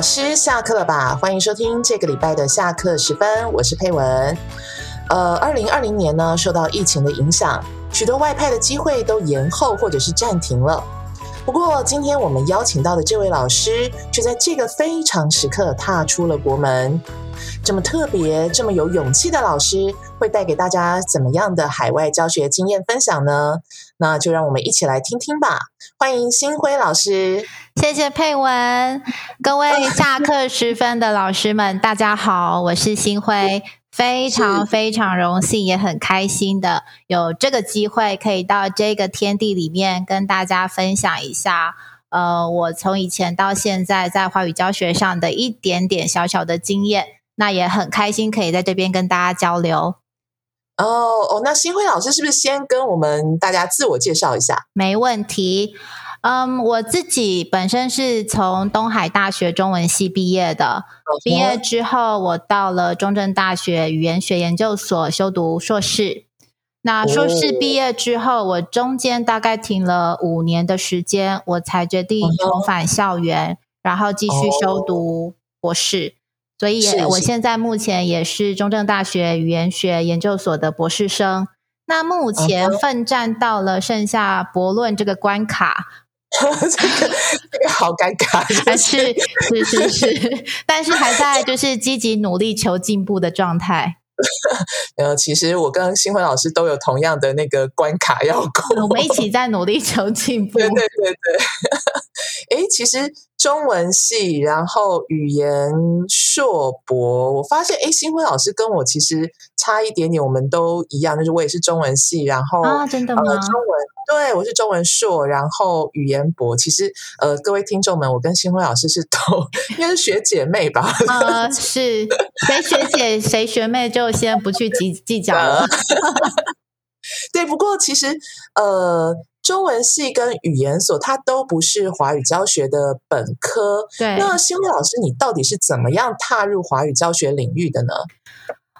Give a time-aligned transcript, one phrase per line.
[0.00, 1.14] 老师下课了吧？
[1.20, 4.34] 欢迎收听这个礼拜的下课时分，我是佩文。
[5.10, 7.62] 呃，二零二零年呢，受到疫情的影响，
[7.92, 10.82] 许多外派的机会都延后或者是暂停了。
[11.44, 16.98] 不过，今天我们邀请到的这位老师，却在这个非常时刻踏出了国门。
[17.62, 23.60] 这么特别、这么有勇气的老师，会带给大家怎么样的海外教学经验分享呢？
[23.96, 25.60] 那就让我们一起来听听吧。
[25.98, 27.46] 欢迎新辉老师，
[27.80, 29.02] 谢谢佩文，
[29.42, 41.76] 各位 下课时分的老师们，大家好，我是新辉，非常非常荣幸，也很开心的有这个机会，可以到这个天地里面跟大家分享一下，
[42.10, 47.06] 呃，我从以前到现在在华语教学上的一点点小小的经验，
[47.36, 49.94] 那也很开心可以在这边跟大家交流。
[50.84, 54.66] 哦哦，那新辉老师是不是先跟我们大家自我介绍一下？
[54.72, 55.74] 没问题。
[56.22, 60.84] 嗯，我自己本身是从东海大学中文系毕业的，
[61.24, 66.26] 毕业之后我到了中正大学语言学研究所修读硕士。
[66.82, 76.19] 那硕士毕业之后，我中间大概停了五年的时间，我才决定重返校园，然后继续修读博士。
[76.60, 81.48] 所以，我现在目前也是中正大学语言学研究所的博士生。
[81.86, 85.86] 那目前奋战到了剩下博论这个关卡。
[86.38, 87.14] 这个
[87.50, 89.14] 这个好尴尬， 还是
[89.48, 93.96] 是是是，但是还在就是积极努力求进步的状态。
[94.96, 100.58] 呃，其实我跟新辉老师都有同样的那个关卡要过，我们一起在努力求进步。
[100.58, 102.58] 对对对对。
[102.58, 105.72] 哎，其实中文系，然后语言
[106.08, 113.22] 硕博，我发现哎，新辉老师跟我其实差一点点，我们都一样，就是我也是中文系，然后啊，真的吗？
[113.22, 113.40] 中文。
[114.06, 116.56] 对，我是中文硕，然后语言博。
[116.56, 119.18] 其实，呃，各位听众们，我跟新辉老师是都
[119.74, 120.92] 应该是学姐妹吧？
[121.08, 122.06] 呃，是
[122.46, 125.64] 谁学姐谁学妹，就先不去计计较了。
[127.32, 128.18] 对，不过其实，
[128.54, 129.14] 呃，
[129.50, 133.84] 中文系跟语言所，它都不是华语教学的本科。
[133.98, 137.94] 对，那新辉老师，你到底是怎么样踏入华语教学领域的呢？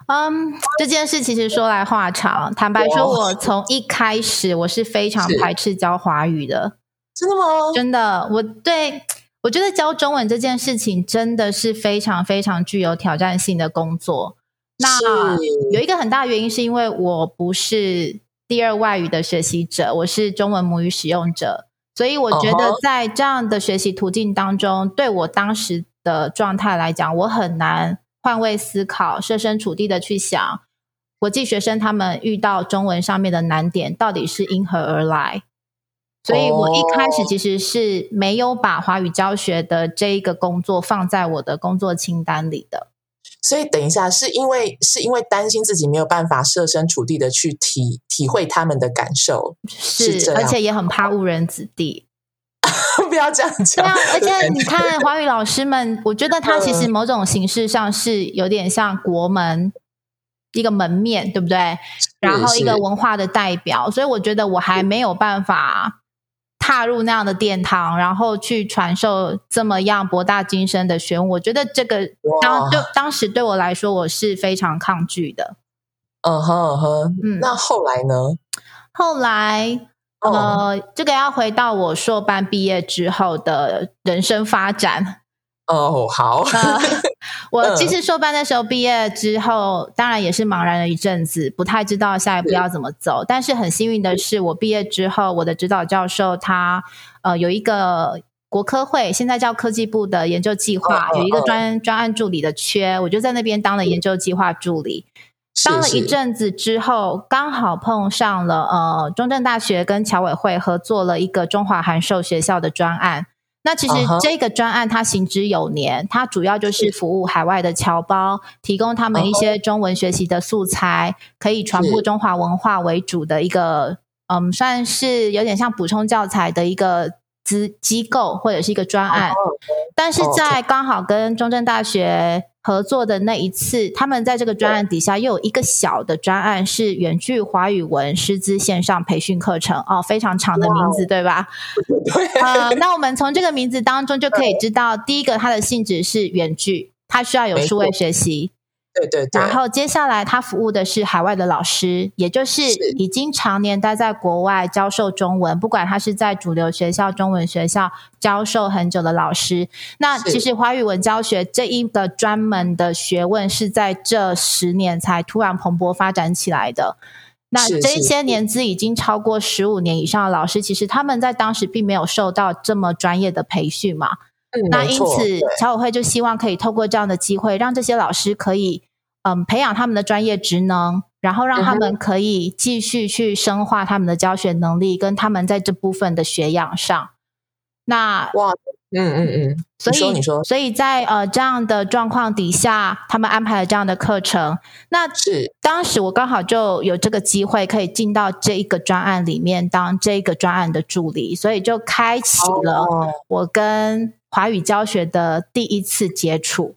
[0.06, 2.54] 嗯，这件事其实说来话长。
[2.54, 6.76] 坦白说，我从一开始我是非常排斥教华语的。
[7.16, 7.42] 真的吗？
[7.74, 9.02] 真的，我对
[9.42, 14.36] 我觉得教中文这件事情真的是非常非常具有挑战性的工作。
[14.78, 15.36] 那
[15.72, 18.20] 有一个很大的原因，是因为我不是
[18.50, 28.00] 第二外语的学习者，我是中文母语使用者，所以我觉得在这样的学习途径当中，对我当时的状态来讲，我很难。
[28.20, 30.62] 换位思考，设身处地的去想，
[31.20, 35.44] 国际学生他们遇到中文上面的难点到底是因何而来？
[36.24, 42.88] 所以我一开始其实是没有把华语教学的这一个工作放在我的工作清单里的。
[43.42, 52.06] 所以等一下，是因为是因为担心自己没有办法设身处地的去体体会他们的感受，是而且也很怕误人子弟。
[53.08, 53.84] 不要这样讲。
[53.84, 59.72] 对啊，而且你看华语老师们，我觉得他其实某种形式上是有点像国门
[60.52, 61.78] 一个门面对不对？
[62.20, 65.99] 然后一个文化的代表，所以我觉得我还没有办法
[66.60, 71.30] 踏入那样的殿堂，然后去传授这么样博大精深的学问。
[71.30, 72.08] 我觉得这个
[72.40, 75.56] 当就当时对我来说，我是非常抗拒的。
[76.22, 78.14] 嗯哼嗯哼，嗯，那后来呢？
[78.92, 79.88] 后来。
[80.22, 85.19] 呃，这个要回到我硕班毕业之后的人生发展。
[85.70, 86.44] 哦，好。
[87.52, 93.24] 我其实硕班的时候毕业之后，当然也是茫然了一阵子，不太知道下一步要怎么走。
[93.26, 96.84] 但是很幸运的是，我毕业之后，我的指导教授他
[97.22, 105.06] 呃有一个国科会，现在叫科技部的研究计划，有一个专专案助理的缺，我就在那边当了研究计划助理。
[105.64, 113.26] 当了一阵子之后，刚好碰上了呃，中正大学跟侨委会合作了一个中华函授学校的专案。
[113.62, 123.98] 那其实这个专案它行之有年，它主要就是服务海外的侨胞，提供他们一些中文学习的素材，可以传播中华文化为主的一个，
[124.28, 127.10] 嗯，算是有点像补充教材的一个
[127.50, 129.32] 资机构或者是一个专案。
[129.94, 132.44] 但是在刚好跟中正大学。
[132.62, 141.48] 合作的那一次，他们在这个专案底下又有一个小的专案，是远距华语文师资线上培训课程哦，非常长的名字，对吧？
[142.12, 142.26] 对。
[142.42, 148.50] 呃，那我们从这个名字当中就可以知道，第一个它的性质是远距，它需要有数位学习。
[148.92, 149.40] 对对对。
[149.40, 152.62] 然后接下来他服务的是海外的老师，也就是
[152.96, 159.68] 已经常年待在国外教授中文，不管他是在主流学校、中文学校教授很久的老师。
[159.98, 166.96] 那其实华语文教学这一个专门的学问是在这十年才突然蓬勃发展起来的。
[167.52, 174.10] 那这一些年资已经超过十五年以上的老师，其实他们在当时并没有受到这么专业的培训嘛。
[174.70, 178.82] 那因此，侨委会就希望可以透过这样的机会，让这些老师可以
[179.22, 187.10] 嗯培养他们的专业职能，然后让他们可以继续去深化他们的教学能力，跟他们在这部分的学养上。
[187.84, 188.52] 那哇。
[188.92, 194.58] 嗯嗯嗯，所以你说，所以在呃这样的状况底下，他们安排了这样的课程。
[194.88, 202.84] 那是当时我刚好就有这个机会，可以进到这一个专案里面当这个专案的助理，所以就开启了
[203.28, 206.76] 我跟华语教学的第一次接触。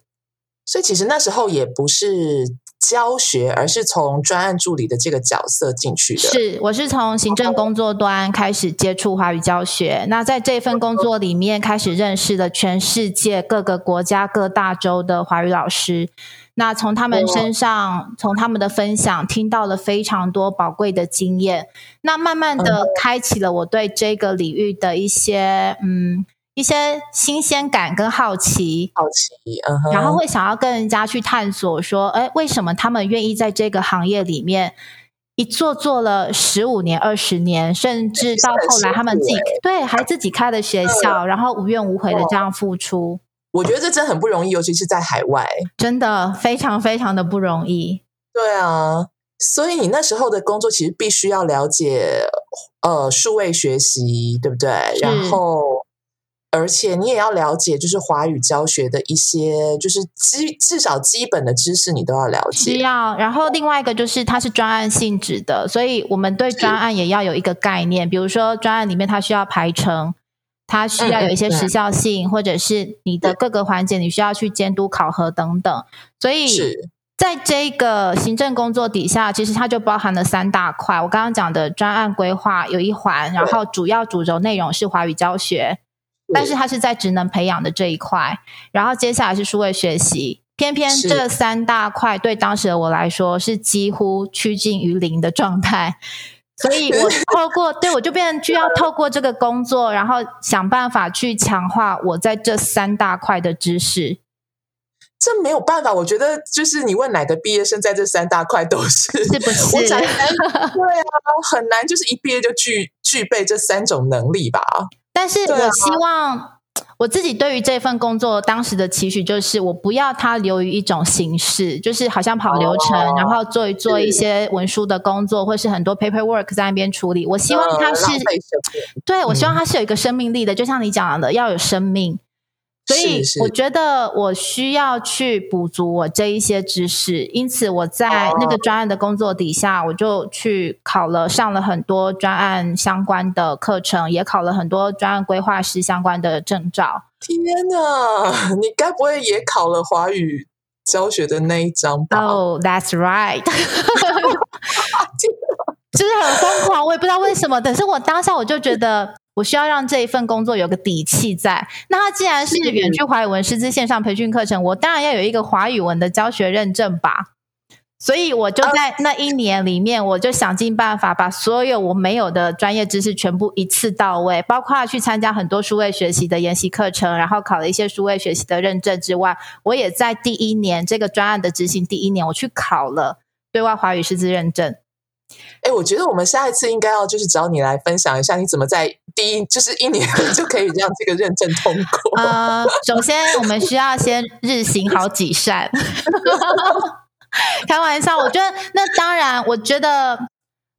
[0.65, 2.57] 所以其实那时候也不是。
[2.85, 6.19] 教学，而是从专案助理的这个角色进去的。
[6.19, 10.05] 是，我是从行政工作端开始接触华语教学。
[10.09, 16.09] 那在这份工作里面，开始认识了全世界各个国家、各大洲的华语老师。
[16.55, 21.67] 那从他们身上，从他们的分享，听到了非常多宝贵的经验。
[22.01, 26.25] 那慢慢的，开启了我对这个领域的一些嗯。
[26.55, 34.75] 一些新鲜感跟好奇，好奇，嗯哼，然后会想要跟人家去探索，说，哎，为什么他们愿意在这个行业里面
[35.35, 43.19] 一做做了十五年、二十年，甚至到后来他们自己对还自己开了学校，然后无怨无悔的这样付出。
[43.53, 48.03] 我觉得这真很不容易，尤其是在海外，真的非常非常的不容易。
[48.31, 49.07] 对啊，
[49.39, 52.27] 所以你那时候的工作其实必须要了解
[52.81, 54.69] 呃数位学习，对不对？
[55.01, 55.83] 然后。
[56.55, 62.73] 而且你也要了解，就是华语教学的一些，就是基至少基本的知识，你都要了解。
[62.75, 63.17] 需要。
[63.17, 68.07] 然后另外一个就是它是专案性质的，所以我们对专案也要有一个概念。
[68.07, 70.13] 比如说专案里面它需要排程，
[70.67, 75.83] 它需要有一些时效性，或者是你的各个环节你需要去监督考核等等。
[76.19, 76.47] 所以
[77.17, 81.01] 在这个行政工作底下，其实它就包含了三大块。
[81.01, 85.79] 我刚刚讲的专案规划有一环，然后主要主轴内容是华语教学。
[86.33, 88.39] 但是它是在职能培养的这一块，
[88.71, 95.97] 然后接下来是数位学习，偏偏这三大块对当时的我来说是几乎趋近于零的状态，
[96.57, 104.19] 所以我透过对我就变成需要透过这个工作，然后想办法去强化我在这三大块的知识。
[105.19, 109.71] 这没有办法，我觉得就是你问哪个毕业生在这三大块都是是不是？
[109.87, 110.03] 对啊，
[111.49, 114.61] 很难，就是一毕业就具具备这三种能力吧。
[115.13, 116.49] 但是我希望
[116.97, 127.25] 我自己对于这份工作当时的期许就是，我不要它流于一种形式，就是好像跑流程，然后做一做一些文书的工作，或是很多 paperwork 在那边处理。
[127.25, 128.05] 我希望它是，
[129.05, 132.19] 对我希望它是有一个生命力的，就像你讲的，要有生命。
[132.85, 147.03] 所以我觉得我需要去补足我这一些知识，因此我在那个专案的工作底下，我就去考了上了很多专案相关的课程，也考了很多专案规划师相关的证照。
[147.21, 147.39] 天
[147.69, 150.49] 哪， 你该不会也考了华语
[150.83, 153.41] 教学的那一张吧？Oh, that's right，
[155.93, 159.15] 就是很疯狂，我也不知道为什么，但是我当下我就觉得。
[159.35, 161.67] 我需要让这一份工作有个底气在。
[161.89, 167.31] 那它既然是远距华语文师资线上培训课程，我当然要有一个华语文的教学认证吧。
[167.99, 183.19] 所以我就在那一年里面，我就想尽办法把所有我没有的专业知识全部一次到位，包括去参加很多数位学习的研习课程，然后考了一些数位学习的认证之外，我也在第一年这个专案的执行第一年，我去考了
[183.53, 184.75] 对外华语师资认证。
[185.61, 192.21] 哎，我觉得我们下一次应该要就是找你来分享一下，你怎么在第一就是一年 就可以让这个认证通过？
[192.21, 195.71] 呃，首先我们需要先日行好几善，
[197.67, 198.17] 开玩笑。
[198.17, 200.19] 我觉得那当然，我觉得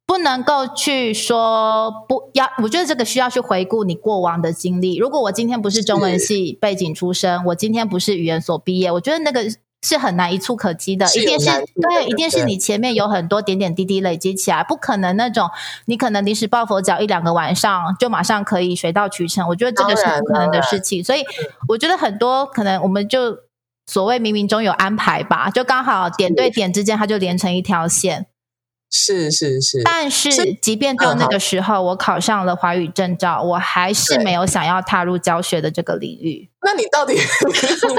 [0.05, 2.47] 不能够去说不要。
[2.61, 4.97] 我觉得这个需要去回顾你过往的经历。
[4.97, 9.41] 如果我今天不是中文系背景出身，我今天不是语言所毕业，我觉得那个。
[9.85, 11.45] 是很难一触可及的，一定是
[11.79, 15.47] 对，一定是你前面有很多点点滴滴累积起来，不可能那种
[15.85, 19.47] 你可能临时抱佛脚一两个晚上就马上可以水到渠成。
[19.47, 21.23] 我觉得这个是不可能的事情，所以
[21.67, 23.37] 我觉得很多可能我们就
[23.85, 28.25] 所谓冥冥中有安排吧，就刚好点对点之间它就连成一条线。
[28.97, 36.49] 是是是，但是即便到那个时候，我考上了华语证照，我还是没有想要踏入教学的这个领域。
[36.61, 37.19] 那你到底 你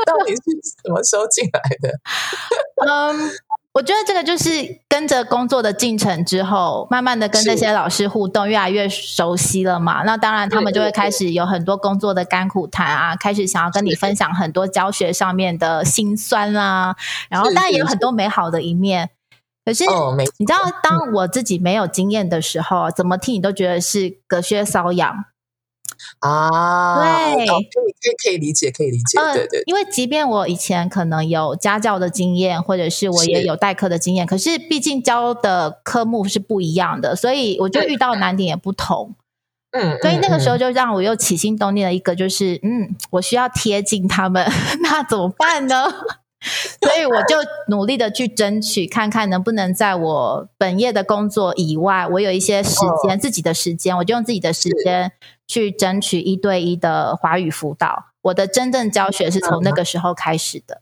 [0.06, 0.42] 到底是
[0.82, 1.90] 什么时候进来的？
[2.88, 3.30] 嗯，
[3.72, 4.48] 我觉得这个就是
[4.88, 10.02] 跟着工作的进程之后，慢慢的跟这些老师互动，越来越熟悉了嘛。
[10.04, 16.96] 那当然，他们就会开始有很多工作的甘苦谈啊，开始想要跟你分享很多教学上面的辛酸啦。
[17.28, 19.10] 然后，当然也有很多美好的一面。
[19.66, 19.84] 可是，
[20.38, 25.24] 你知道，当我自己没有经验的时候，怎么听你都觉得是隔靴搔痒。
[26.20, 29.62] 啊，对，可以可以可以理解，可以理解，对对。
[29.66, 39.16] 因为即便我以前可能有家教的经验，或者是我也有代课的经验，可是毕竟教的科目是不一样的，所以我就遇到难点也不同。
[39.72, 44.46] 嗯，所以那个时候就让我又起心动念了一个，就是嗯，我需要贴近他们，
[44.82, 45.92] 那怎么办呢？
[46.96, 47.36] 所以我就
[47.68, 55.12] 努力的去争取，看看能不能在我本业的工作以外，我有一些时间，自己的时间，我就用自己的时间
[55.46, 58.06] 去争取一对一的华语辅导。
[58.22, 60.80] 我的真正教学是从那个时候开始的。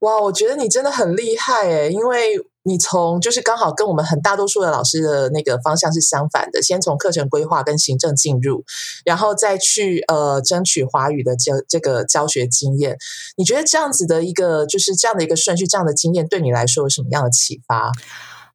[0.00, 2.38] 哇，我觉得你真的很厉害诶，因为。
[2.70, 8.64] 你从就是刚好跟我们很大多数的老师的那个方向是相反的，先从课程规划跟行政进入，
[9.04, 12.96] 然后再去呃争取华语的教这个教学经验。
[13.36, 17.90] 你觉得这样子的一个就是这样的一个顺序，这样的经验对你来说有什么样的启发？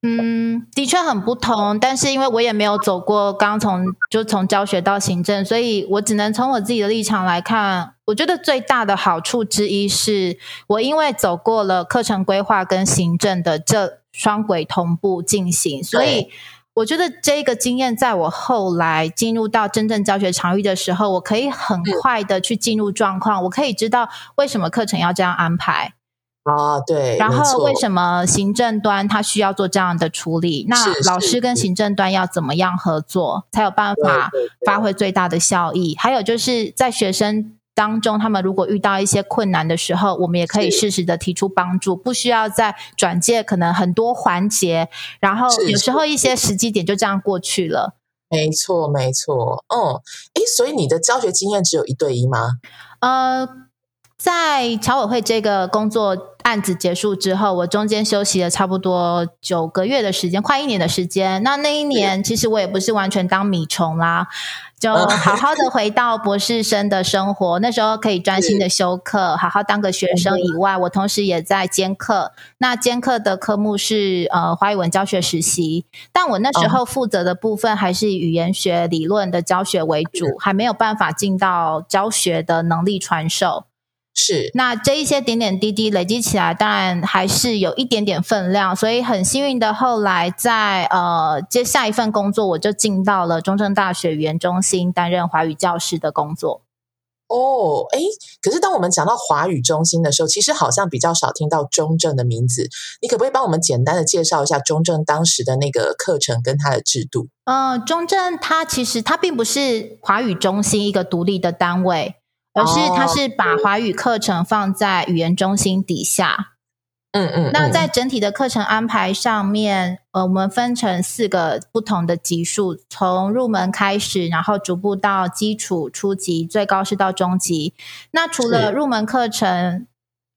[0.07, 7.93] 嗯，的确很不同，但是因为我也没有走过刚从就从教学到行政，所以我只能从我自己的立场来看。
[8.05, 16.29] 我觉得最大的好处之一是我因为走过了课程规划跟行政的这双轨同步进行，所以
[16.75, 25.93] 我觉得这个经验在我后来进入到真正教学场域的时候，我可以很快的去进入状况，我可以知道为什么课程要这样安排。
[26.43, 27.17] 啊，对。
[27.17, 30.65] 然后为什么行政端他需要做这样的处理？
[30.69, 34.29] 那老师跟行政端要怎么样合作，才有办法
[34.65, 35.95] 发挥最大的效益？
[35.98, 44.89] 还有就是在学生当中，他们如果遇到一些困难的时候，我们也可以适时的提出帮助，不需要再转介可能很多环节，
[45.20, 47.96] 然后有时候一些时机点就这样过去了。
[48.29, 49.63] 没错，没错。
[49.67, 50.01] 嗯，
[50.34, 52.53] 哎，所以你的教学经验只有一对一吗？
[53.01, 53.48] 呃。
[54.17, 61.44] 在侨委会这个工作案子结束之后，我中间休息了差不多九个月的时间，快一年的时间。
[61.44, 64.25] 那那一年，其实我也不是完全当米虫啦，
[64.86, 67.58] 就好好的回到博士生的生活。
[67.65, 72.34] 那时候可以专心的修课，好好当个学生以外，我同时也在兼课。
[72.60, 83.65] 那兼课的科目是呃华语文教学实习，但我那时候负责的部分还是语言学理论的教学为主，还没有办法进到教学的能力传授。
[84.17, 96.62] 是，那这一些点点滴滴累积起来，当然还是有一点点分量，所以很幸运的，后来在呃接下一份工作，我就进到了中正大学语言中心担任华语教师的工作。
[97.27, 98.00] 哦，哎，
[98.41, 102.69] 可是当我们讲到华语中心的时候，其实好像比较少听到中正的名字。
[103.01, 107.27] 你可不可以帮我们简单的介绍一下中正当时的那个课程跟它的制度？
[107.43, 112.15] 嗯，中正它其实它并不是华语中心一个独立的单位。
[112.55, 116.53] 而是它是把华语课程放在语言中心底下，
[117.12, 117.51] 嗯嗯。
[117.51, 127.74] 那在整体的课程安排上面，呃，我们分成四个不同的级数，从入门开始，然后逐步到基础、初级，最高是到中级。
[128.12, 129.85] 那除了入门课程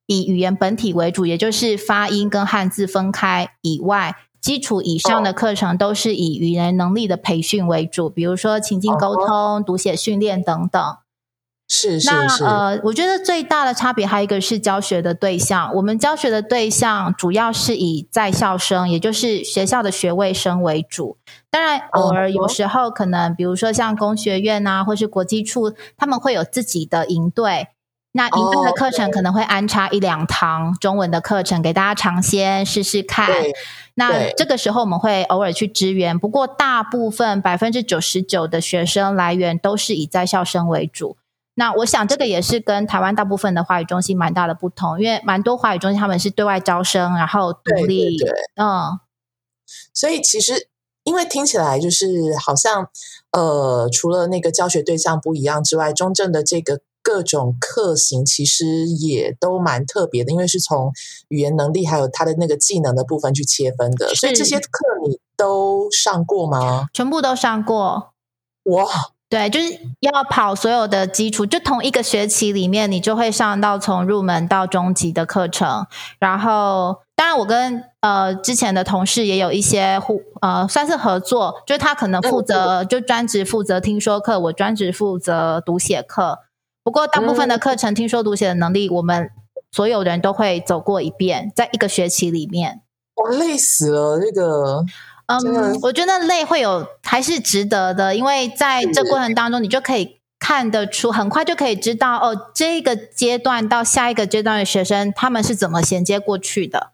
[0.06, 10.96] 以语言本体为主，也就是发音跟汉字分开以外，基础以上的课程都是以语言能力的培训为主，比如说情境沟通、读写训练等等。
[11.70, 15.70] 是那呃，我觉得最大的差别还有一个是教学的对象。
[15.74, 21.18] 我们教学的对象主要是以在校生，也就是学校的学位生为主。
[21.50, 27.68] 当然，偶尔有时候可能，比如说像工学院啊，或是国际处，他们会有自己的营队。
[28.12, 33.28] 那营队的课程可能会安插一两堂中文的课程给大家尝鲜试试看。
[33.94, 41.18] 那这个时候我们会偶尔去支援，不过大部分百分之九十九的学生来源都是以在校生为主。
[41.58, 48.16] 那我想，这个也是跟台湾大部分的华语中心蛮大的不同，因为蛮多华语中心他们是对外招生，然后独立，
[48.54, 48.96] 嗯，
[49.92, 50.68] 所以其实
[51.02, 52.06] 因为听起来就是
[52.38, 52.88] 好像，
[53.32, 60.92] 呃，除了那个教学对象不一样之外，中正的这个各种课型其实也都蛮特别的，因为是从
[61.26, 66.86] 语言能力还有他的那个技能的部分去切分的，所以这些课你都上过吗？
[66.94, 68.12] 全部都上过，
[68.62, 68.86] 哇！
[69.30, 75.86] 对，就是要跑所有的基础，就同一个学期里面，你就会上到从入门到中级的课程。
[76.18, 86.38] 然后，当然我跟呃之前的同事也有一些互呃算是合作，就是他可能负责就专职负责听说课，我专职负责读写课。
[86.82, 89.28] 不过大部分的课程，听说读写的能力，我们
[89.70, 92.80] 所有人都会走过一遍，在一个学期里面。
[93.14, 94.82] 我累死了，那个。
[95.28, 106.92] 嗯，我觉得累会有还是值得的，因为在这过程当中，你就可以看得出，很快就可以知道哦，这个阶段到下一个阶段的学生他们是怎么衔接过去的，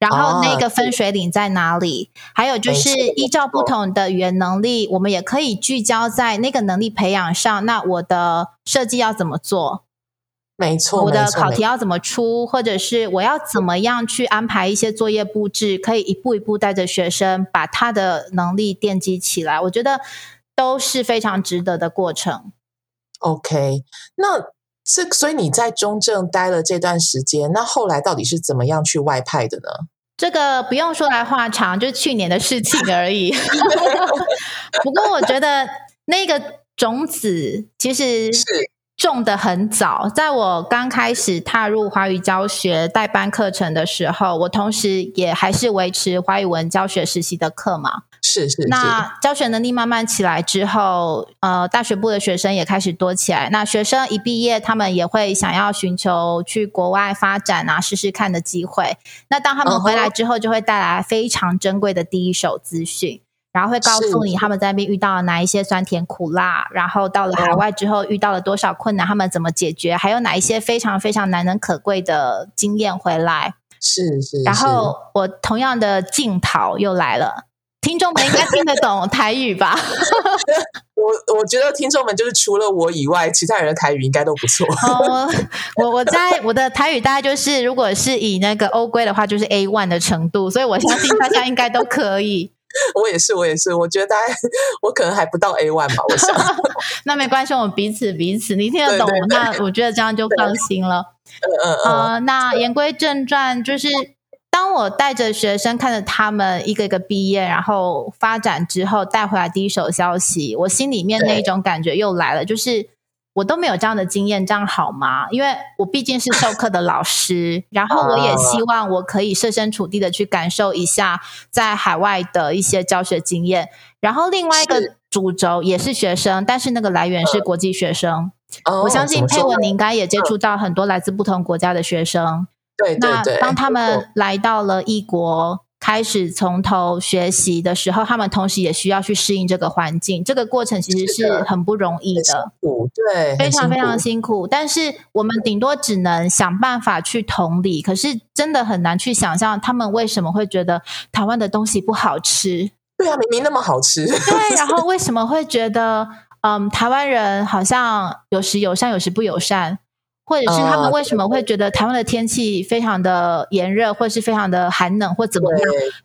[0.00, 2.10] 然后那个分水岭在哪里？
[2.34, 7.64] 还有就是依照不同的语言能力，我们也可以聚焦在那个能力培养上。
[7.64, 9.84] 那我的设计要怎么做？
[10.60, 20.00] 没错，我的考题要怎么出，或者是我要怎么样去安排一些作业布置，可以一步一步带着学生把他的能力奠基起来，我觉得
[20.56, 22.50] 都是非常值得的过程。
[23.20, 23.84] OK，
[24.16, 24.48] 那
[24.84, 29.86] 这所以你在中正待了这段时间，那后来到底是怎么样去外派的呢？
[30.16, 33.32] 这个不用说来话长，就是去年的事情而已。
[34.82, 35.68] 不过我觉得
[36.06, 36.42] 那个
[36.74, 38.44] 种子其实是。
[38.98, 48.02] 种的很早，在我刚开始踏入华语教学代班课程的时候，我同时也还是维持华语文教学实习的课嘛。
[48.20, 48.62] 是是。
[48.62, 53.48] 是那教学能力慢慢起来之后，呃，大学部的学生也开始多起来。
[53.50, 58.98] 那学生一毕业，他们也会想要寻求去国外发展啊，试试看的机会。
[59.28, 63.20] 那当他们回来之后，就会带来非常珍贵的第一手资讯。
[63.58, 73.54] 然后会告诉你他们在那边遇到了哪一些酸甜苦辣，然后到了海外之后遇到了多少困难，他们怎么解决，还有哪一些非常非常难能可贵的经验回来。
[73.80, 74.40] 是是。
[74.44, 77.46] 然后我同样的镜头又来了，
[77.80, 79.76] 听众们应该听得懂台语吧？
[80.94, 84.64] 我我觉得听众们就是除了我以外，其他人的台语应该都不错。
[85.74, 92.52] 我我在我的台语大概就是，如果是以那个欧规的话，就是 A one 的程度，所以我相信大家应该都可以。
[92.94, 94.34] 我也是，我也是，我觉得大概
[94.82, 96.34] 我可能还不到 A one 吧，我想。
[97.04, 101.14] 那没关系，我们彼此彼此，你听得懂，那我觉得这样就放心了。
[101.42, 102.24] 嗯嗯嗯。
[102.24, 103.88] 那言归正传，就是
[104.50, 112.88] 当我带着学生看着他们一个一个毕业，然后发展之后带回来第一手消息，我心里面那一种感觉又来了，就是。
[113.38, 115.28] 我都没有这样的经验，这样好吗？
[115.30, 121.20] 因为我毕竟是授课的老师， 然后我也希望我可以设身处地的去感受一下
[121.50, 123.68] 在海外的一些教学经验。
[124.00, 128.32] 然后另外一个主轴也是学生，但是那个来源是国际学生。
[128.82, 132.46] 我相信佩文你应该也接触到很多来自不同国家的学生。
[132.76, 133.34] 对对对。
[133.34, 135.64] 那当他们来到了异国。
[135.88, 142.52] 开始从头学习的时候，他们同时也需要去适应这个环境，这个过程其实是很不容易的，
[142.94, 144.46] 对，非常非常辛苦。
[144.46, 152.70] 但是我们顶多只能想办法去同理，可是真的很难去想象他们为什么会觉得台湾的东西不好吃。
[152.98, 154.04] 对啊，明明那么好吃。
[154.04, 154.16] 对，
[154.58, 156.06] 然后为什么会觉得，
[156.42, 159.78] 嗯，台湾人好像有时友善，有时不友善？
[160.28, 165.60] 或者是他们为什么会觉得台湾的天气非常的炎热，或是非常的寒冷，或怎么样？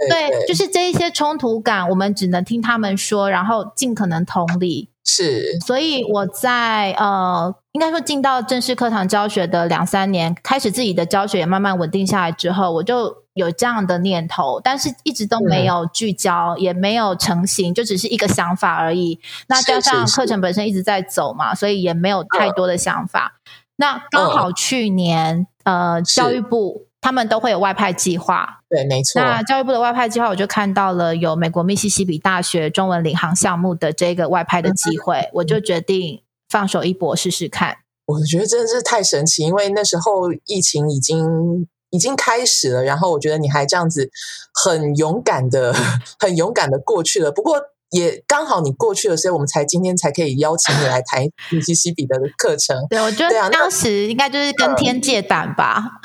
[0.10, 4.90] 对，就是这一些冲突感，我们只能听他们说，然后尽可能同理。
[5.06, 19.20] 是，所以我在呃，应该说进到正式课堂教学的两三年，开始自己的教学也慢慢稳定下来之后，我就有这样的念头，但是一直都没有聚焦，也没有成型，就只是一个想法而已。
[19.48, 23.34] 那加上课程本身一直在走嘛，所以也没有太多的想法。
[23.76, 29.22] 那刚好去年，呃，教育部他们都会有外派计划，对，没错。
[29.22, 37.78] 那教育部的外派计划，我就看到了有美国密西西比大学中文领航项目的这个外派的机会，我就决定放手一搏试试看。
[38.06, 44.12] 我觉得真的是太神奇，因为那时候疫情已经已经开始了，然后我觉得你还这样子
[44.54, 45.74] 很勇敢的、
[46.20, 47.32] 很勇敢的过去了。
[47.32, 47.60] 不过。
[47.94, 52.76] 也刚好你过去了，所以我们才今天才可以邀请你来 谈密西西比的课程。
[52.90, 55.84] 对，我觉得当时应该就是跟天借胆吧。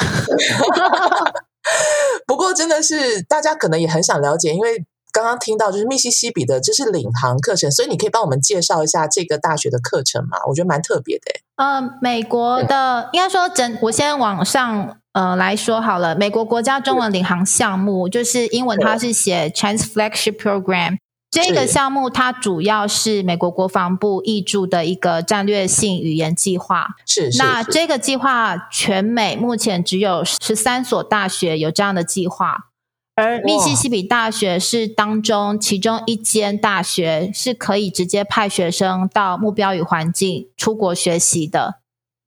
[2.26, 10.38] 不过真的是大家可能也很想了解，因为刚刚听到就是密西西比的这是领航课程，所以你可以帮我们介绍一下这个大学的课程吗？
[10.46, 11.24] 我觉得蛮特别的。
[11.56, 16.14] 嗯，美国的应该说整，我先往上呃来说好了。
[16.14, 20.98] 美国国家中文领航项目就是英文，它是写 Trans Flagship Program。
[21.30, 26.96] 这个项目它主要是美国国防部挹注的一个战略性语言计划。
[27.04, 32.68] 是，那这个计划全美目前只有十三所大学有这样的计划，
[33.14, 41.77] 而密西西比大学是当中其中一间大学是可以直接派学生到目标与环境出国学习的。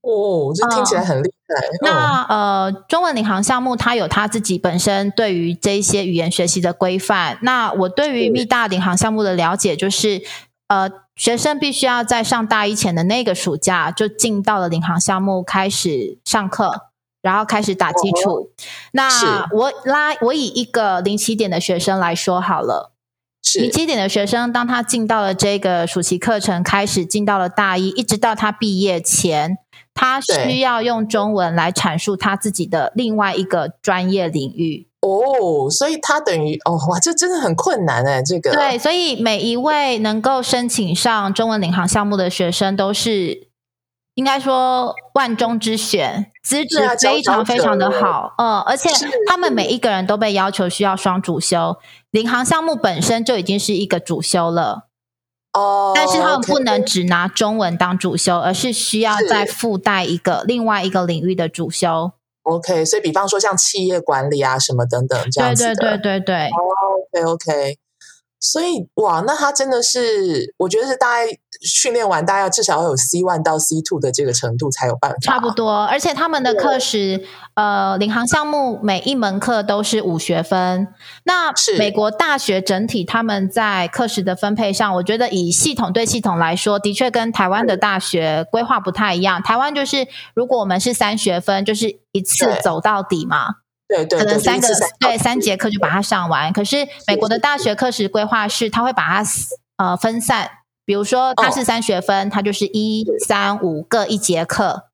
[0.01, 1.55] 哦，这听起来很厉害。
[1.81, 7.37] 那呃，中文领航项目它有它自己本身对于这一些语言学习的规范。
[7.41, 10.21] 那我对于密大领航项目的了解就是，
[10.67, 16.87] 呃，学生必须要在上大一前的那个暑假就进到了领航项目开始上课，
[17.21, 18.49] 然后开始打基础。
[18.93, 22.93] 那我拉我以一个零起点的学生来说好了，
[23.59, 29.57] 零起点的学生，当他进到了这个暑期课程，开始进到了大一，一直到他毕业前，
[29.93, 34.87] 他需要用中文来阐述他自己的另外一个专业领域。
[35.01, 38.51] 哦，所以他等于哦，哇，这真的很困难哎，这个。
[38.51, 43.47] 对，所以每一位能够申请上中文领航项目的学生，都是
[44.13, 48.89] 应该说万中之选，资质非常非常的好，嗯，而且
[49.27, 51.77] 他们每一个人都被要求需要双主修，
[52.11, 54.89] 领航项目本身就已经是一个主修了，
[55.53, 62.11] 哦，但是他们不能只拿中文当主修，而是需要再附带一个另外一个领域的主修。
[62.43, 66.49] OK，所以比方说像企业管理啊什么等等这样子的，对对对对对。
[67.15, 67.77] OK OK，
[68.39, 75.17] 所以哇，那他真的是，我觉得是大概训练完，大概至少要有 C one 到 C two 的这个程度才有办法。
[75.21, 80.87] 差不多，而且他们的课时，呃，领航项目每一门课都是五学分。
[81.23, 89.43] 那美国大学整体他们在课时的分配上，我觉得以系统对系统来说，的确跟台湾的大学规划不太一样。
[89.43, 93.57] 台湾就是如果我们是三学分，就是一次走到底嘛。
[93.87, 94.67] 对对，可能三个
[94.99, 96.51] 对三节课就把它上完。
[96.51, 99.29] 可是美国的大学课时规划是，他会把它
[99.77, 100.49] 呃分散。
[100.91, 104.87] 比如说，它是三学分，它就是一三五各一节课。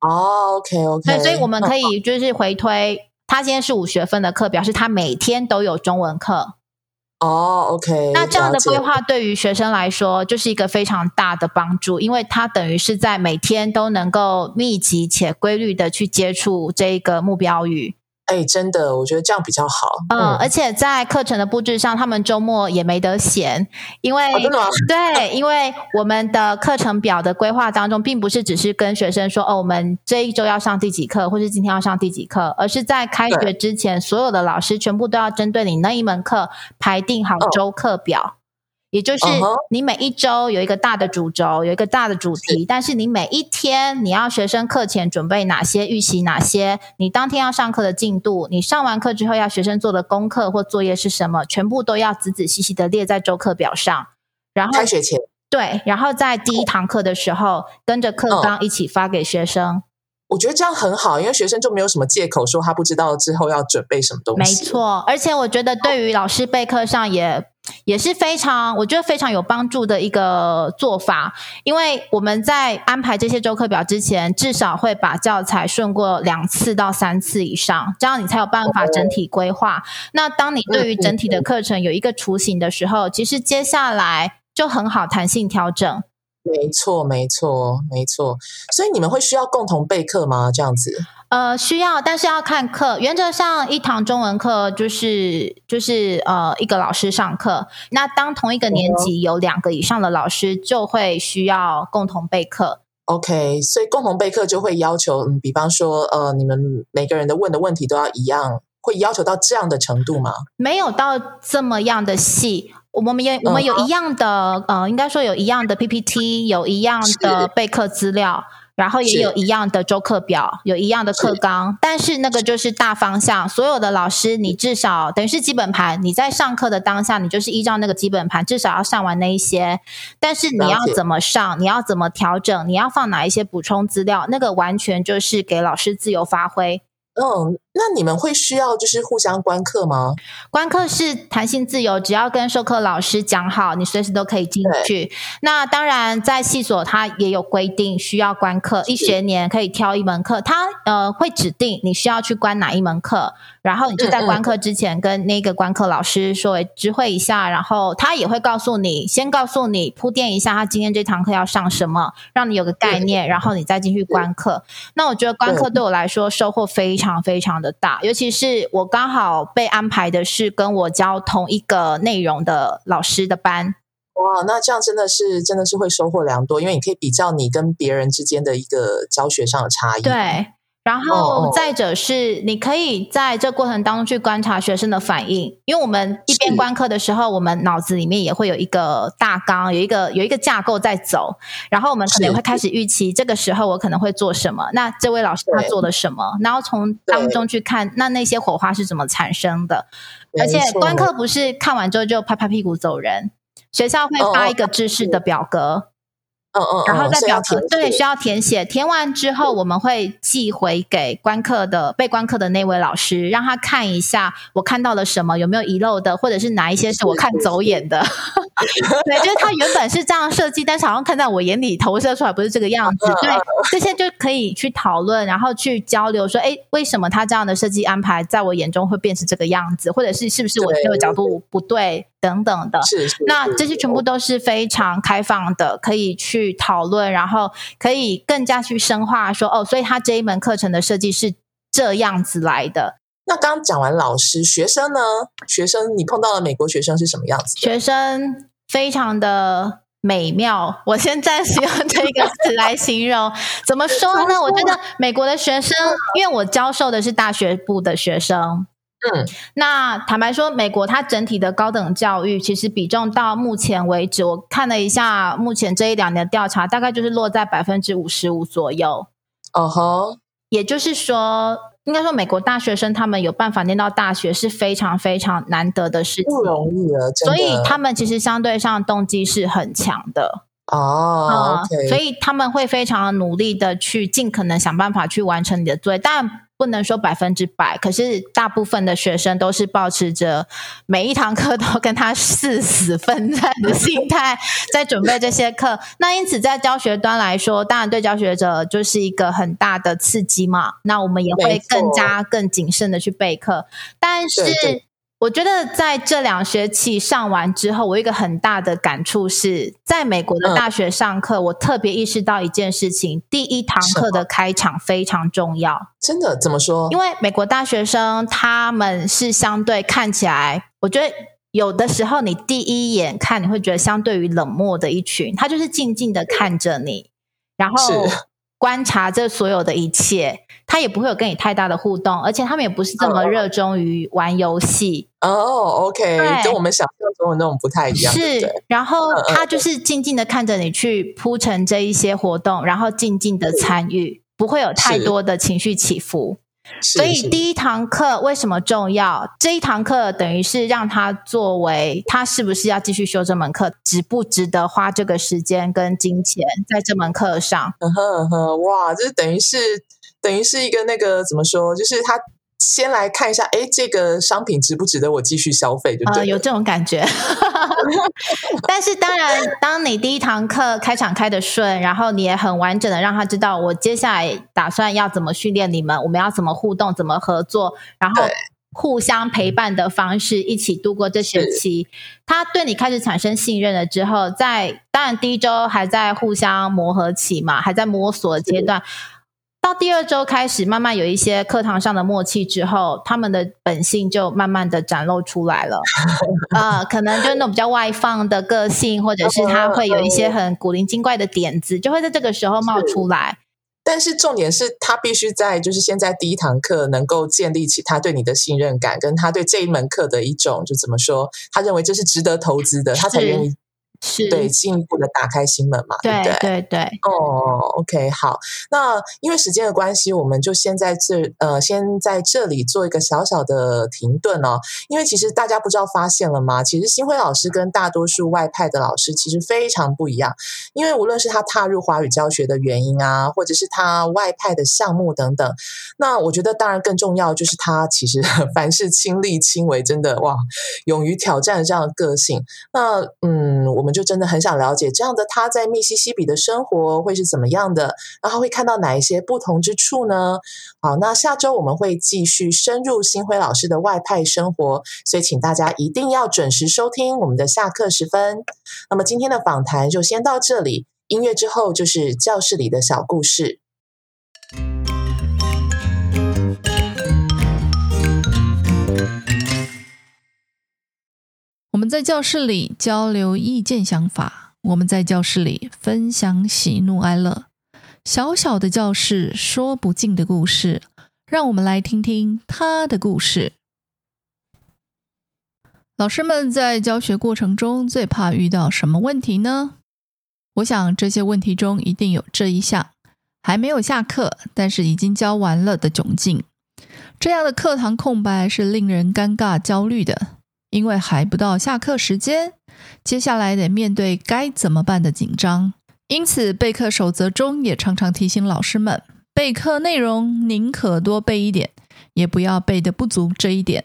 [0.00, 1.02] 哦，OK OK。
[1.02, 6.54] 对，所以我们可以就是回推，他今天是五学分的课，表示他每天都有中文课。
[7.18, 8.12] 哦，OK。
[8.14, 17.96] 那这样的规划对于学生来说就是一个非常大的帮助，因为他等于是在每天都能够密集且规律的去接触这个目标语。
[18.30, 19.88] 哎，真的，我觉得这样比较好。
[20.08, 23.66] 嗯，而且在课程的布置上，他们周末也没得闲，
[24.02, 24.66] 因为真的吗？
[24.86, 38.36] 对，因为我们的课程表的规划当中，并不是只是跟学生说哦，我们这一周要上第几课，或是今天要上第几课，而是在开学之前，所有的老师全部都要针对你那一门课排定好周课表。
[38.90, 39.24] 也就是
[39.70, 54.08] 你每一周有一个大的主轴，有一个大的主题，但是你每一天你要学生课前准备哪些预习哪些，你当天要上课的进度，你上完课之后要学生做的功课或作业是什么，全部都要仔仔细细的列在周课表上。
[54.52, 59.84] 然后开学前对，然后在第一堂课的时候跟着课纲一起发给学生。
[60.30, 64.64] 我觉得这样很好，因为学生就没有什么借口说他不知道之后要准备什么东西。
[64.64, 67.46] 没错，而且我觉得对于老师备课上也。
[67.84, 79.82] 也是非常，我觉得非常有帮助的一个做法，因为我们在安排这些周课表之前，至少会把教材顺过两次到三次以上，这样你才有办法整体规划。
[80.12, 86.02] 那当你对于整体的课程有一个雏形的时候，其实接下来就很好弹性调整。
[86.42, 88.38] 没错，没错，没错。
[88.74, 90.50] 所以你们会需要共同备课吗？
[90.52, 90.90] 这样子？
[91.30, 92.98] 呃，需要，但是要看课。
[92.98, 97.68] 原则上，一堂中文课就是就是呃一个老师上课。
[97.92, 102.80] 那当同一个年级有两个以上的老师，就会需要共同备课。
[103.04, 110.32] OK，所以共同备课就会要求，嗯，比方说，呃，你们每个人的问的问题都要一样，会要求到这样的程度吗？
[110.56, 112.74] 没有到这么样的细。
[112.92, 118.42] 我们有我们有一样的呃，应该说有一样的 PPT，有一样的备课资料，
[118.80, 121.76] 然后也有一样的周课表，有一样的课纲。
[121.82, 129.80] 但是那个就是大方向，所有的老师你至少等于是基本盘，你在上课的当下，你就是依照那个基本盘，至少要上完那一些。
[130.18, 136.80] 但是你要怎么上，你要怎么调整，你要放哪一些补充资料，那个完全就是给老师自由发挥。
[137.14, 140.14] 嗯，那你们会需要就是互相观课吗？
[140.50, 145.12] 观课是弹性自由，只要跟授课老师讲好，你随时都可以进去。
[145.42, 153.34] 那当然，在系所它也有规定需要观课，一学年可以挑一门课，它呃会指定你需要去观哪一门课。
[153.62, 164.64] 然后你就在观课之前跟那个观课老师说知会一下，然后他也会告诉你，先告诉你铺垫一下他今天这堂课要上什么，让你有个概念，然后你再进去观课。
[164.94, 173.74] 那我觉得观课对我来说收获非常非常的大，尤其是我刚好被安排的是跟我教同一个内容的老师的班。
[174.14, 180.02] 哇，那这样真的是真的是会收获良多，因为你可以比较你跟别人之间的一个教学上的差异。
[180.02, 180.46] 对。
[180.82, 191.36] 然后再者是，你可以在这过程当中去观察学生的反应，因为我们一边观课的时候，我们脑子里面也会有一个大纲，有一个有一个架构在走，
[191.70, 199.86] 然后我们可能会开始预期这个时候我可能会做什么，那这位老师他做了什么，然后从当中去看那那些火花是怎么产生的，
[200.40, 203.30] 而且观课不是看完之后就拍拍屁股走人。
[203.70, 205.89] 学校会发一个知识的表格。
[206.52, 218.04] 嗯嗯，然后在表格对需要要填写，填完之后我们会寄回给观课的被观课的那位老师，让他看一下我看到了什么，有没有遗漏的，或者是哪一些是我看走眼的。
[219.06, 223.06] 对，就是他原本是这样设计，但是好像看在我眼里投射出来不是这个样子。
[223.22, 223.30] 对，
[223.70, 232.82] 这些就可以去讨论，然后去交流，说，哎，为什么他这样的设计安排在我眼中会变成这个样子，或者是是不是我这个角度不对等等的。
[232.82, 241.34] 是是，那这些全部都是非常开放的，可以去讨论，然后可以更加去深化说，哦，所以他这一门课程的设计是
[241.70, 242.96] 这样子来的。
[243.26, 245.00] 那刚讲完老师，学生呢？
[245.46, 247.58] 学生，你碰到了美国学生是什么样子？
[247.58, 253.30] 学生非常的美妙，我先暂时用这个词来形容。
[253.66, 254.40] 怎么说呢？
[254.42, 255.76] 我觉得美国的学生，
[256.16, 258.66] 因为我教授的是大学部的学生，
[259.00, 269.06] 嗯，那坦白说，美国它整体的高等教育其实比重到目前为止，我看了一下目前这一两年的调查，大概就是落在百分之五十五左右。
[269.52, 271.58] 哦吼，也就是说。
[271.84, 277.00] 应该说，美国大学生他们有办法念到大学是非常非常难得的事情，不容易啊。
[277.24, 281.62] 所以他们其实相对上动机是很强的哦。
[281.88, 286.49] 所以他们会非常努力的去尽可能想办法去完成你的作业，但。
[286.60, 290.46] 不能说百分之百，可是大部分的学生都是保持着
[290.84, 294.38] 每一堂课都跟他誓死奋战的心态
[294.74, 295.80] 在准备这些课。
[296.00, 300.74] 那因此在教学端来说，当然对教学者就是一个很大的刺激嘛。
[300.82, 303.64] 那我们也会更加更谨慎的去备课，
[303.98, 304.89] 但是。
[305.20, 315.88] 我觉得在这两学期上完之后，我一个很大的感触是在美国的大学上课，我特别意识到一件事情：第一堂课的开场非常重要。
[316.00, 316.38] 真的？
[316.38, 316.88] 怎么说？
[316.90, 321.14] 因为美国大学生他们是相对看起来，我觉得
[321.50, 327.10] 有的时候你第一眼看你会觉得相对于冷漠的一群，他就是静静的看着你，
[327.58, 328.06] 然后。
[328.60, 335.08] 观察这所有的一切，他也不会有跟你太大的互动，而且他们也不是这么热衷于玩游戏。
[335.22, 338.12] 哦，OK，跟我们想象中的那种不太一样。
[338.12, 346.36] 是，然后他就是静静的看着你去铺陈这一些活动，然后静静的参与，不会有太多的情绪起伏。
[346.82, 349.28] 所以第一堂课为什么重要？
[349.38, 357.74] 这一堂课等于是让他作为他是不是要继续修这门课，值不值得花这个时间跟金钱在这门课上？
[357.80, 359.58] 嗯哼嗯哼，哇，这等于是
[360.20, 361.74] 等于是一个那个怎么说？
[361.74, 362.14] 就是他。
[362.60, 365.96] 先来看一下，哎，这个商品值不值得我继续消费？
[365.96, 366.26] 对不对？
[366.26, 367.02] 有这种感觉。
[368.68, 378.24] 但是当然，当你第一堂课开场开的顺，然后你也很完整的让他知道我接下来打算要怎么训练你们，我们要怎么互动，怎么合作，然后
[378.72, 381.88] 互相陪伴的方式一起度过这学期。
[382.26, 388.82] 他对你开始产生信任了之后，在当然第一周还在互相磨合期嘛，还在摸索阶段。
[389.60, 395.80] 到第二周开始，慢慢有一些课堂上的默契之后，他们的本性就慢慢的展露出来了。
[396.56, 403.38] 呃，可能就那种比较外放的个性，或者是他会有一些很古灵精怪的点子，就会在这个时候冒出来。
[403.84, 413.54] 但是重点是他必须在就是现在第一堂课能够建立起他对你的信任感，跟他对这一门课的一种就怎么说，他认为这是值得投资的，他才愿意。
[414.00, 415.96] 是对进一步的打开心门嘛？
[416.02, 416.80] 对对对对。
[417.02, 418.38] 哦，OK，好。
[418.70, 424.58] 那因为时间的关系，我们就先在这呃，先在这里做一个小小的停顿哦。
[424.88, 426.64] 因为其实大家不知道发现了吗？
[426.64, 430.34] 其实新辉老师跟大多数外派的老师其实非常不一样。
[430.72, 435.52] 因为无论是他踏入华语教学的原因啊，或者是他外派的项目等等，
[435.98, 438.22] 那我觉得当然更重要就是他其实
[438.54, 440.36] 凡事亲力亲为，真的哇，
[440.86, 442.42] 勇于挑战这样的个性。
[442.72, 443.89] 那嗯，我们。
[443.92, 450.38] 就真的很想了解这样的他在密西西比的生活会是怎么样的，然后会看到哪一些不同之处呢？
[450.80, 458.38] 好，那下周我们会继续深入新辉老师的外派生活，所以请大家一定要准时收听我们的下课时分。
[458.90, 463.59] 那么今天的访谈就先到这里，音乐之后就是教室里的小故事。
[471.72, 477.44] 我们在教室里交流意见、想法；我们在教室里分享喜怒哀乐。
[478.04, 480.82] 小小的教室，说不尽的故事。
[481.30, 483.52] 让我们来听听他的故事。
[485.96, 489.76] 老师们在教学过程中最怕遇到什么问题呢？
[490.54, 492.90] 我想这些问题中一定有这一项：
[493.44, 496.42] 还没有下课，但是已经教完了的窘境。
[497.20, 500.39] 这样的课堂空白是令人尴尬、焦虑的。
[500.70, 502.54] 因为还不到下课时间，
[503.04, 505.74] 接下来得面对该怎么办的紧张。
[506.08, 509.02] 因此，备课守则中也常常提醒老师们，
[509.34, 511.70] 备课内容宁可多备一点，
[512.14, 513.84] 也不要备的不足这一点。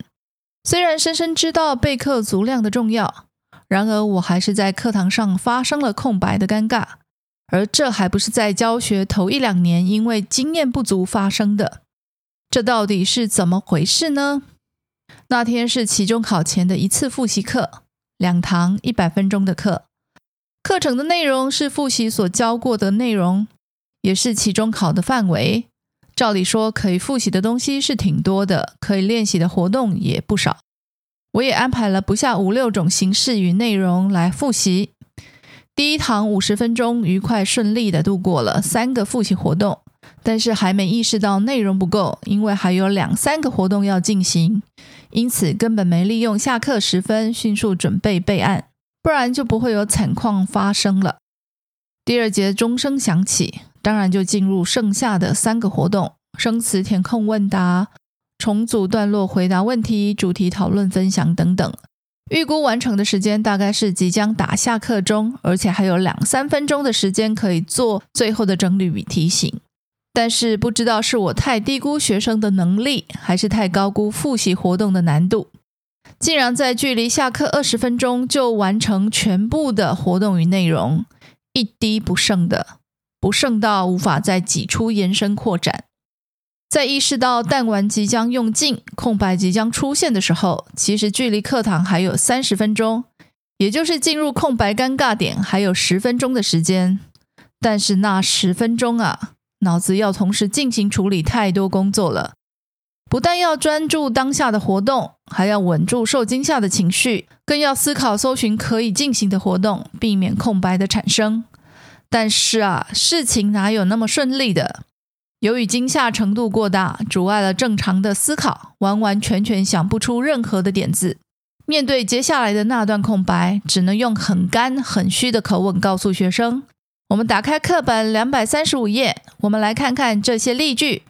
[0.64, 3.26] 虽然深深知道备课足量的重要，
[3.68, 6.86] 然而我还是在课堂上发生了空白的尴尬。
[7.52, 11.84] 而这还不是在教学头一两年因为经验不足发生的，
[12.50, 14.42] 这到底是怎么回事呢？
[15.28, 17.84] 那天是期中考前的一次复习课，
[18.18, 19.86] 两堂一百分钟的课，
[20.62, 23.48] 课程的内容是复习所教过的内容，
[24.02, 25.66] 也是期中考的范围。
[26.16, 30.60] 照理说，可以复习的东西是挺多的，可以练习的活动也不少。
[31.34, 34.92] 我也安排了不下五六种形式与内容来复习。
[35.76, 39.82] 第一堂五十分钟，愉快顺利的度过了三个复习活动，
[40.24, 44.62] 但是还没意识到内容不够，因为还有两三个活动要进行，
[45.12, 48.66] 因此根本没利用下课时分迅速准备备案，
[49.02, 51.18] 不然就不会有惨况发生了。
[52.04, 57.88] 第二节钟声响起，当然就进入剩下的三个活动：生词填空问答、
[58.38, 61.74] 重组段落回答问题、主题讨论分享等等。
[62.32, 69.54] 预估完成的时间大概是即将打下课钟，而且还有两三分钟的时间可以做最后的整理与提醒。
[70.16, 75.50] 但是不知道是我太低估学生的能力，还是太高估复习活动的难度，
[76.18, 81.06] 竟然在距离下课二十分钟就完成全部的活动与内容，
[81.52, 82.78] 一滴不剩的，
[83.20, 85.84] 不剩到无法再挤出延伸扩展。
[86.70, 93.04] 在意识到弹丸即将用尽、空白即将出现的时候，其实距离课堂还有三十分钟，
[93.58, 97.02] 也就是进入空白尴尬点还有十分钟的时间。
[97.60, 102.34] 但是那十分钟啊，脑子要同时进行处理太多工作了，
[103.10, 111.46] 不但要专注当下的活动，还要稳住受惊吓的情绪，更要思考搜寻可以进行的活动，避免空白的产生。
[112.10, 114.84] 但是啊，事情哪有那么顺利的？
[115.40, 121.18] 由于惊吓程度过大，阻碍了正常的思考，完完全全想不出任何的点子。
[121.68, 126.64] 面对接下来的那段空白，只能用很干、很虚的口吻告诉学生
[127.10, 131.04] ：“我们打开课本两百三十五页，我们来看看这些例句。”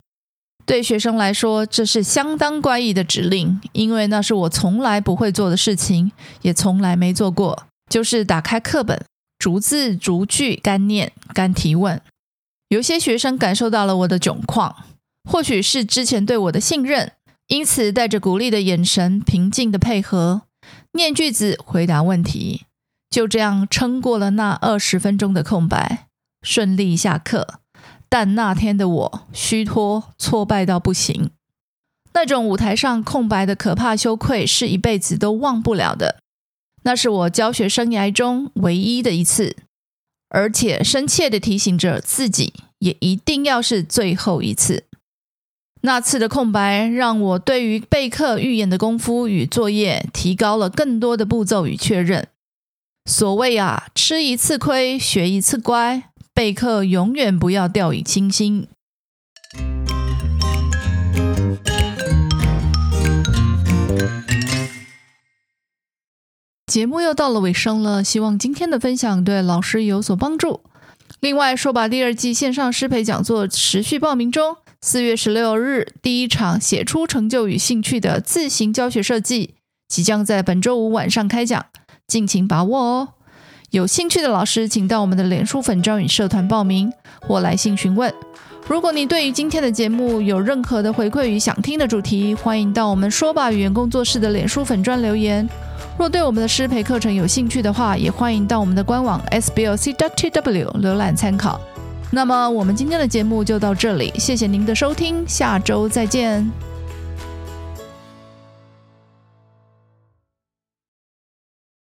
[0.66, 7.68] 对学生来说，这是相当怪异的指令，因为那是我从来不会做的事情，也从来没做过。
[7.88, 9.00] 就是打开课本，
[9.38, 12.02] 逐字逐句干念、干提问。
[12.70, 14.76] 有些学生感受到了我的窘况，
[15.30, 17.12] 或许是之前对我的信任，
[17.48, 20.42] 因此带着鼓励的眼神，平静的配合
[20.94, 22.66] 念句子、回答问题，
[23.16, 26.10] 就这样撑过了那二十分钟的空白，
[26.42, 27.62] 顺利下课。
[28.10, 31.30] 但那天的我虚脱、挫败到不行，
[32.12, 36.18] 那种舞台上空白的可怕羞愧，是一辈子都忘不了的。
[36.84, 39.56] 那是我教学生涯中唯一的一次。
[40.28, 44.84] 而且深切的提醒着自己，也一定要是最后一次。
[45.84, 52.28] 那次的空白，让我对于备课预演的功夫与作业提高了更多的步骤与确认。
[53.08, 58.68] 所谓啊，吃一次亏，学一次乖，备课永远不要掉以轻心。
[66.66, 70.62] 节目又到了尾声了，希望今天的分享对老师有所帮助。
[71.20, 79.54] 另外，说把第二季线上师培讲座持续报名中，四月十六日第一场写出成就与兴趣的自行教学设计
[79.88, 81.68] 即将在本周五晚上开讲，
[82.08, 83.08] 敬请把握哦。
[83.72, 86.92] 有兴趣的老师，请到我们的脸书粉专与社团报名
[87.22, 88.14] 或来信询问。
[88.68, 95.48] 如果你对于今天的节目有任何的回馈与想听的主题，欢迎到我们说吧语言工作室的脸书粉专留言。
[96.00, 101.60] 若对我们的师培课程有兴趣的话，也欢迎到我们的官网 sblc.tw 浏览参考。
[102.12, 106.75] 那么，我们今天的节目就到这里，谢谢您的收听，下周再见。